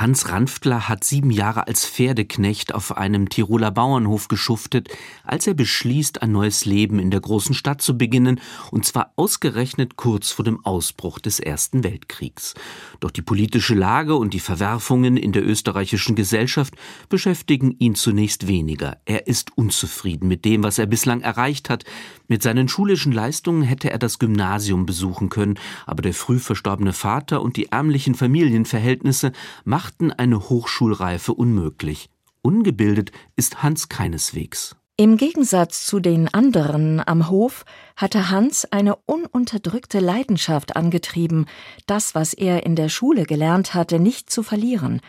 [0.00, 4.88] Hans Ranftler hat sieben Jahre als Pferdeknecht auf einem Tiroler Bauernhof geschuftet,
[5.24, 8.40] als er beschließt, ein neues Leben in der großen Stadt zu beginnen,
[8.70, 12.54] und zwar ausgerechnet kurz vor dem Ausbruch des Ersten Weltkriegs.
[13.00, 16.76] Doch die politische Lage und die Verwerfungen in der österreichischen Gesellschaft
[17.10, 18.96] beschäftigen ihn zunächst weniger.
[19.04, 21.84] Er ist unzufrieden mit dem, was er bislang erreicht hat.
[22.26, 27.42] Mit seinen schulischen Leistungen hätte er das Gymnasium besuchen können, aber der früh verstorbene Vater
[27.42, 29.32] und die ärmlichen Familienverhältnisse
[29.64, 32.10] machten machten eine Hochschulreife unmöglich.
[32.42, 34.76] Ungebildet ist Hans keineswegs.
[34.96, 37.64] Im Gegensatz zu den anderen am Hof
[37.96, 41.46] hatte Hans eine ununterdrückte Leidenschaft angetrieben,
[41.86, 45.00] das, was er in der Schule gelernt hatte, nicht zu verlieren,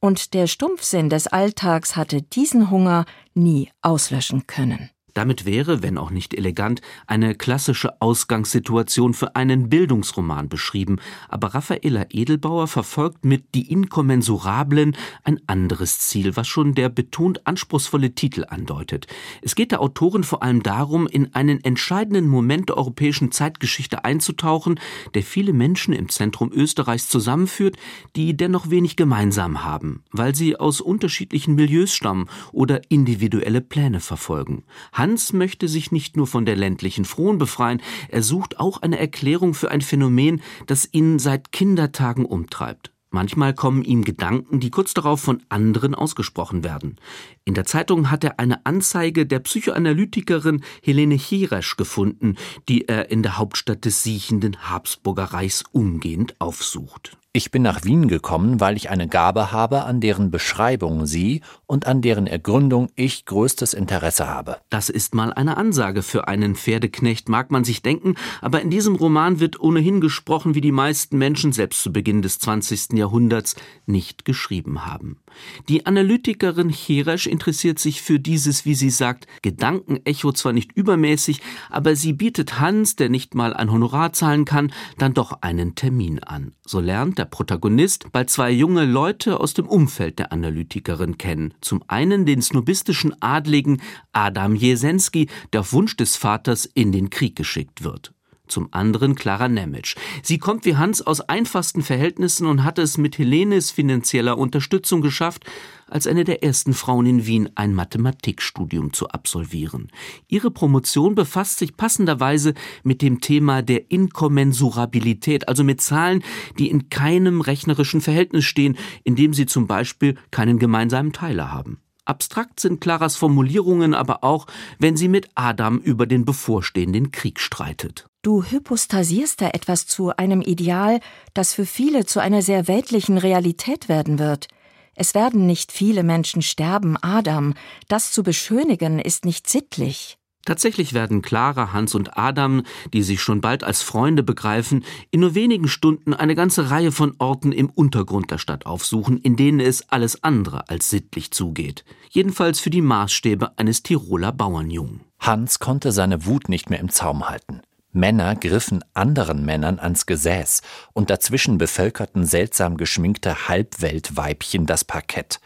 [0.00, 4.90] und der Stumpfsinn des Alltags hatte diesen Hunger nie auslöschen können.
[5.16, 10.98] Damit wäre, wenn auch nicht elegant, eine klassische Ausgangssituation für einen Bildungsroman beschrieben,
[11.30, 18.14] aber Raffaella Edelbauer verfolgt mit Die Inkommensurablen ein anderes Ziel, was schon der betont anspruchsvolle
[18.14, 19.06] Titel andeutet.
[19.40, 24.78] Es geht der Autorin vor allem darum, in einen entscheidenden Moment der europäischen Zeitgeschichte einzutauchen,
[25.14, 27.76] der viele Menschen im Zentrum Österreichs zusammenführt,
[28.16, 34.64] die dennoch wenig gemeinsam haben, weil sie aus unterschiedlichen Milieus stammen oder individuelle Pläne verfolgen.
[35.06, 39.54] Hans möchte sich nicht nur von der ländlichen Frohen befreien, er sucht auch eine Erklärung
[39.54, 42.90] für ein Phänomen, das ihn seit Kindertagen umtreibt.
[43.10, 46.96] Manchmal kommen ihm Gedanken, die kurz darauf von anderen ausgesprochen werden.
[47.48, 52.34] In der Zeitung hat er eine Anzeige der Psychoanalytikerin Helene Hiresch gefunden,
[52.68, 57.16] die er in der Hauptstadt des siechenden Habsburger Reichs umgehend aufsucht.
[57.36, 61.86] Ich bin nach Wien gekommen, weil ich eine Gabe habe, an deren Beschreibung Sie und
[61.86, 64.56] an deren Ergründung ich größtes Interesse habe.
[64.70, 68.96] Das ist mal eine Ansage für einen Pferdeknecht, mag man sich denken, aber in diesem
[68.96, 72.94] Roman wird ohnehin gesprochen, wie die meisten Menschen selbst zu Beginn des 20.
[72.94, 75.18] Jahrhunderts nicht geschrieben haben.
[75.68, 81.94] Die Analytikerin Cheresch interessiert sich für dieses, wie sie sagt, Gedankenecho zwar nicht übermäßig, aber
[81.94, 86.54] sie bietet Hans, der nicht mal ein Honorar zahlen kann, dann doch einen Termin an.
[86.64, 91.52] So lernt der Protagonist bald zwei junge Leute aus dem Umfeld der Analytikerin kennen.
[91.60, 93.82] Zum einen den snobistischen Adligen
[94.12, 98.14] Adam Jesensky, der auf Wunsch des Vaters in den Krieg geschickt wird
[98.48, 99.96] zum anderen Clara Nemitsch.
[100.22, 105.44] Sie kommt wie Hans aus einfachsten Verhältnissen und hat es mit Helenes finanzieller Unterstützung geschafft,
[105.88, 109.90] als eine der ersten Frauen in Wien ein Mathematikstudium zu absolvieren.
[110.28, 116.22] Ihre Promotion befasst sich passenderweise mit dem Thema der Inkommensurabilität, also mit Zahlen,
[116.58, 121.80] die in keinem rechnerischen Verhältnis stehen, indem sie zum Beispiel keinen gemeinsamen Teiler haben.
[122.06, 124.46] Abstrakt sind Claras Formulierungen aber auch,
[124.78, 128.06] wenn sie mit Adam über den bevorstehenden Krieg streitet.
[128.22, 131.00] Du hypostasierst da etwas zu einem Ideal,
[131.34, 134.48] das für viele zu einer sehr weltlichen Realität werden wird.
[134.96, 137.54] Es werden nicht viele Menschen sterben, Adam.
[137.86, 140.18] Das zu beschönigen ist nicht sittlich.
[140.46, 142.62] Tatsächlich werden Clara, Hans und Adam,
[142.94, 147.14] die sich schon bald als Freunde begreifen, in nur wenigen Stunden eine ganze Reihe von
[147.18, 151.84] Orten im Untergrund der Stadt aufsuchen, in denen es alles andere als sittlich zugeht.
[152.10, 155.00] Jedenfalls für die Maßstäbe eines Tiroler Bauernjungen.
[155.18, 157.60] Hans konnte seine Wut nicht mehr im Zaum halten.
[157.96, 160.62] Männer griffen anderen Männern ans Gesäß,
[160.92, 165.40] und dazwischen bevölkerten seltsam geschminkte Halbweltweibchen das Parkett.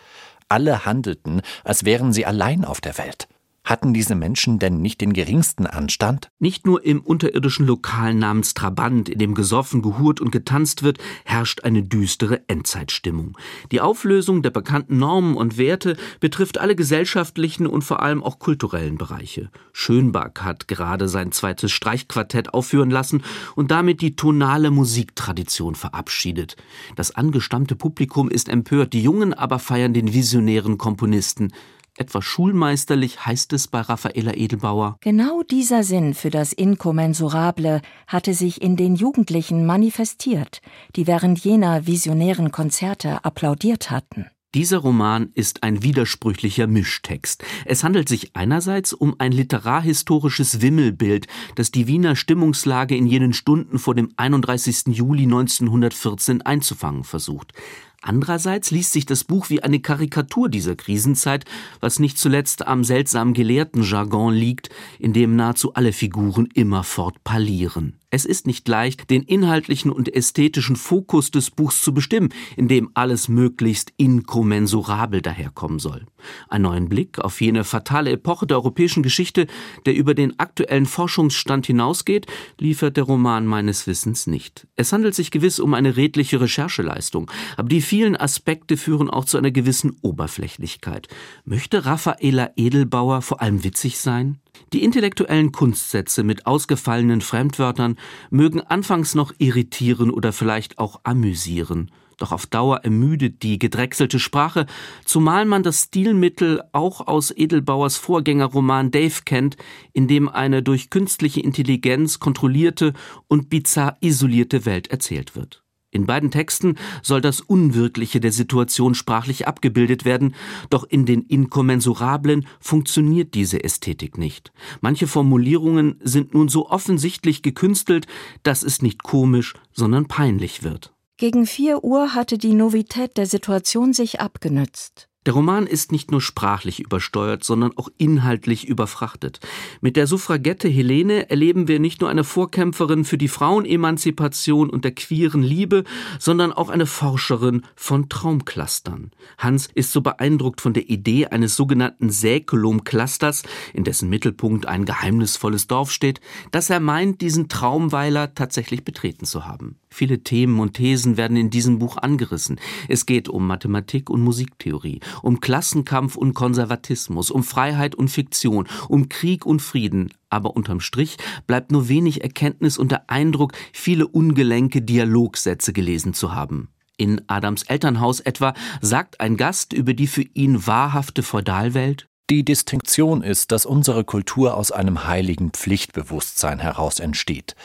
[0.48, 3.28] Alle handelten, als wären sie allein auf der Welt.
[3.62, 6.30] Hatten diese Menschen denn nicht den geringsten Anstand?
[6.38, 11.62] Nicht nur im unterirdischen Lokal namens Trabant, in dem gesoffen, gehurt und getanzt wird, herrscht
[11.62, 13.36] eine düstere Endzeitstimmung.
[13.70, 18.96] Die Auflösung der bekannten Normen und Werte betrifft alle gesellschaftlichen und vor allem auch kulturellen
[18.96, 19.50] Bereiche.
[19.72, 23.22] Schönbach hat gerade sein zweites Streichquartett aufführen lassen
[23.54, 26.56] und damit die tonale Musiktradition verabschiedet.
[26.96, 31.52] Das angestammte Publikum ist empört, die Jungen aber feiern den visionären Komponisten.
[31.96, 34.96] Etwas schulmeisterlich heißt es bei Raffaella Edelbauer.
[35.00, 40.60] Genau dieser Sinn für das Inkommensurable hatte sich in den Jugendlichen manifestiert,
[40.96, 44.26] die während jener visionären Konzerte applaudiert hatten.
[44.52, 47.44] Dieser Roman ist ein widersprüchlicher Mischtext.
[47.66, 53.78] Es handelt sich einerseits um ein literarhistorisches Wimmelbild, das die Wiener Stimmungslage in jenen Stunden
[53.78, 54.88] vor dem 31.
[54.88, 57.52] Juli 1914 einzufangen versucht.
[58.02, 61.44] Andererseits liest sich das Buch wie eine Karikatur dieser Krisenzeit,
[61.80, 67.99] was nicht zuletzt am seltsamen Gelehrtenjargon liegt, in dem nahezu alle Figuren immerfort parlieren.
[68.12, 72.90] Es ist nicht leicht, den inhaltlichen und ästhetischen Fokus des Buchs zu bestimmen, in dem
[72.94, 76.06] alles möglichst inkommensurabel daherkommen soll.
[76.48, 79.46] Ein neuen Blick auf jene fatale Epoche der europäischen Geschichte,
[79.86, 82.26] der über den aktuellen Forschungsstand hinausgeht,
[82.58, 84.66] liefert der Roman meines Wissens nicht.
[84.74, 89.38] Es handelt sich gewiss um eine redliche Rechercheleistung, aber die vielen Aspekte führen auch zu
[89.38, 91.06] einer gewissen Oberflächlichkeit.
[91.44, 94.40] Möchte Raffaela Edelbauer vor allem witzig sein?
[94.72, 97.96] Die intellektuellen Kunstsätze mit ausgefallenen Fremdwörtern
[98.30, 101.90] mögen anfangs noch irritieren oder vielleicht auch amüsieren.
[102.20, 104.66] Doch auf Dauer ermüdet die gedrechselte Sprache,
[105.06, 109.56] zumal man das Stilmittel auch aus Edelbauers Vorgängerroman Dave kennt,
[109.94, 112.92] in dem eine durch künstliche Intelligenz kontrollierte
[113.26, 115.64] und bizarr isolierte Welt erzählt wird.
[115.92, 120.36] In beiden Texten soll das Unwirkliche der Situation sprachlich abgebildet werden,
[120.70, 124.52] doch in den Inkommensurablen funktioniert diese Ästhetik nicht.
[124.80, 128.06] Manche Formulierungen sind nun so offensichtlich gekünstelt,
[128.44, 130.94] dass es nicht komisch, sondern peinlich wird.
[131.16, 135.09] Gegen vier Uhr hatte die Novität der Situation sich abgenützt.
[135.26, 139.38] Der Roman ist nicht nur sprachlich übersteuert, sondern auch inhaltlich überfrachtet.
[139.82, 144.92] Mit der Suffragette Helene erleben wir nicht nur eine Vorkämpferin für die Frauenemanzipation und der
[144.92, 145.84] queeren Liebe,
[146.18, 149.10] sondern auch eine Forscherin von Traumclustern.
[149.36, 153.42] Hans ist so beeindruckt von der Idee eines sogenannten Säkulum-Clusters,
[153.74, 159.44] in dessen Mittelpunkt ein geheimnisvolles Dorf steht, dass er meint, diesen Traumweiler tatsächlich betreten zu
[159.44, 159.76] haben.
[159.92, 162.60] Viele Themen und Thesen werden in diesem Buch angerissen.
[162.88, 169.08] Es geht um Mathematik und Musiktheorie, um Klassenkampf und Konservatismus, um Freiheit und Fiktion, um
[169.08, 170.12] Krieg und Frieden.
[170.28, 171.16] Aber unterm Strich
[171.46, 176.68] bleibt nur wenig Erkenntnis und der Eindruck, viele ungelenke Dialogsätze gelesen zu haben.
[176.96, 178.52] In Adams Elternhaus etwa
[178.82, 184.56] sagt ein Gast über die für ihn wahrhafte Feudalwelt, die Distinktion ist, dass unsere Kultur
[184.56, 187.56] aus einem heiligen Pflichtbewusstsein heraus entsteht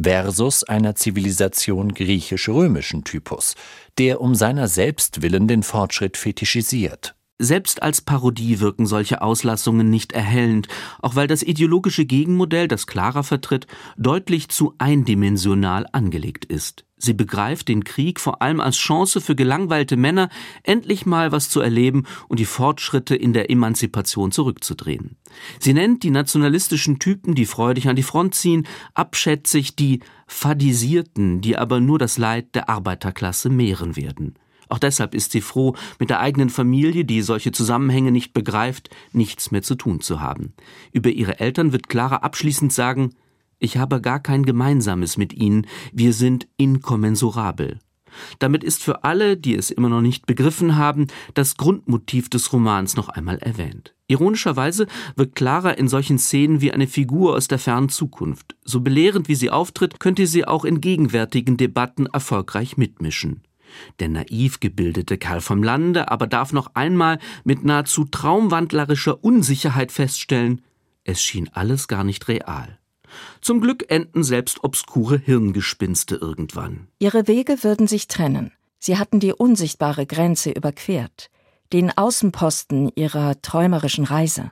[0.00, 3.54] versus einer Zivilisation griechisch-römischen Typus,
[3.98, 7.14] der um seiner selbst willen den Fortschritt fetischisiert.
[7.40, 10.68] Selbst als Parodie wirken solche Auslassungen nicht erhellend,
[11.02, 13.66] auch weil das ideologische Gegenmodell, das Clara vertritt,
[13.96, 16.84] deutlich zu eindimensional angelegt ist.
[16.96, 20.28] Sie begreift den Krieg vor allem als Chance für gelangweilte Männer,
[20.62, 25.16] endlich mal was zu erleben und die Fortschritte in der Emanzipation zurückzudrehen.
[25.58, 31.58] Sie nennt die nationalistischen Typen, die freudig an die Front ziehen, abschätzig die Fadisierten, die
[31.58, 34.36] aber nur das Leid der Arbeiterklasse mehren werden.
[34.68, 39.50] Auch deshalb ist sie froh, mit der eigenen Familie, die solche Zusammenhänge nicht begreift, nichts
[39.50, 40.54] mehr zu tun zu haben.
[40.92, 43.14] Über ihre Eltern wird Clara abschließend sagen,
[43.58, 47.78] ich habe gar kein Gemeinsames mit ihnen, wir sind inkommensurabel.
[48.38, 52.96] Damit ist für alle, die es immer noch nicht begriffen haben, das Grundmotiv des Romans
[52.96, 53.94] noch einmal erwähnt.
[54.06, 54.86] Ironischerweise
[55.16, 58.54] wirkt Clara in solchen Szenen wie eine Figur aus der fernen Zukunft.
[58.64, 63.42] So belehrend wie sie auftritt, könnte sie auch in gegenwärtigen Debatten erfolgreich mitmischen.
[63.98, 70.62] Der naiv gebildete Kerl vom Lande aber darf noch einmal mit nahezu traumwandlerischer Unsicherheit feststellen,
[71.04, 72.78] es schien alles gar nicht real.
[73.40, 76.88] Zum Glück enden selbst obskure Hirngespinste irgendwann.
[76.98, 78.52] Ihre Wege würden sich trennen.
[78.78, 81.30] Sie hatten die unsichtbare Grenze überquert,
[81.72, 84.50] den Außenposten ihrer träumerischen Reise.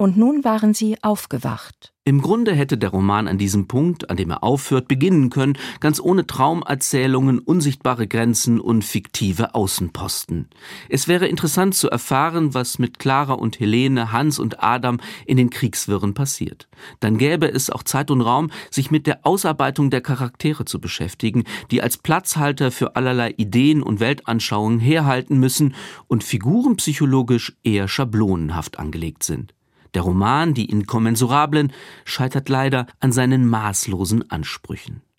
[0.00, 1.92] Und nun waren sie aufgewacht.
[2.04, 6.00] Im Grunde hätte der Roman an diesem Punkt, an dem er aufhört, beginnen können, ganz
[6.00, 10.48] ohne Traumerzählungen, unsichtbare Grenzen und fiktive Außenposten.
[10.88, 15.50] Es wäre interessant zu erfahren, was mit Clara und Helene, Hans und Adam in den
[15.50, 16.68] Kriegswirren passiert.
[17.00, 21.42] Dann gäbe es auch Zeit und Raum, sich mit der Ausarbeitung der Charaktere zu beschäftigen,
[21.72, 25.74] die als Platzhalter für allerlei Ideen und Weltanschauungen herhalten müssen
[26.06, 29.57] und figurenpsychologisch eher schablonenhaft angelegt sind.
[29.94, 31.72] Der Roman Die Inkommensurablen
[32.04, 35.02] scheitert leider an seinen maßlosen Ansprüchen.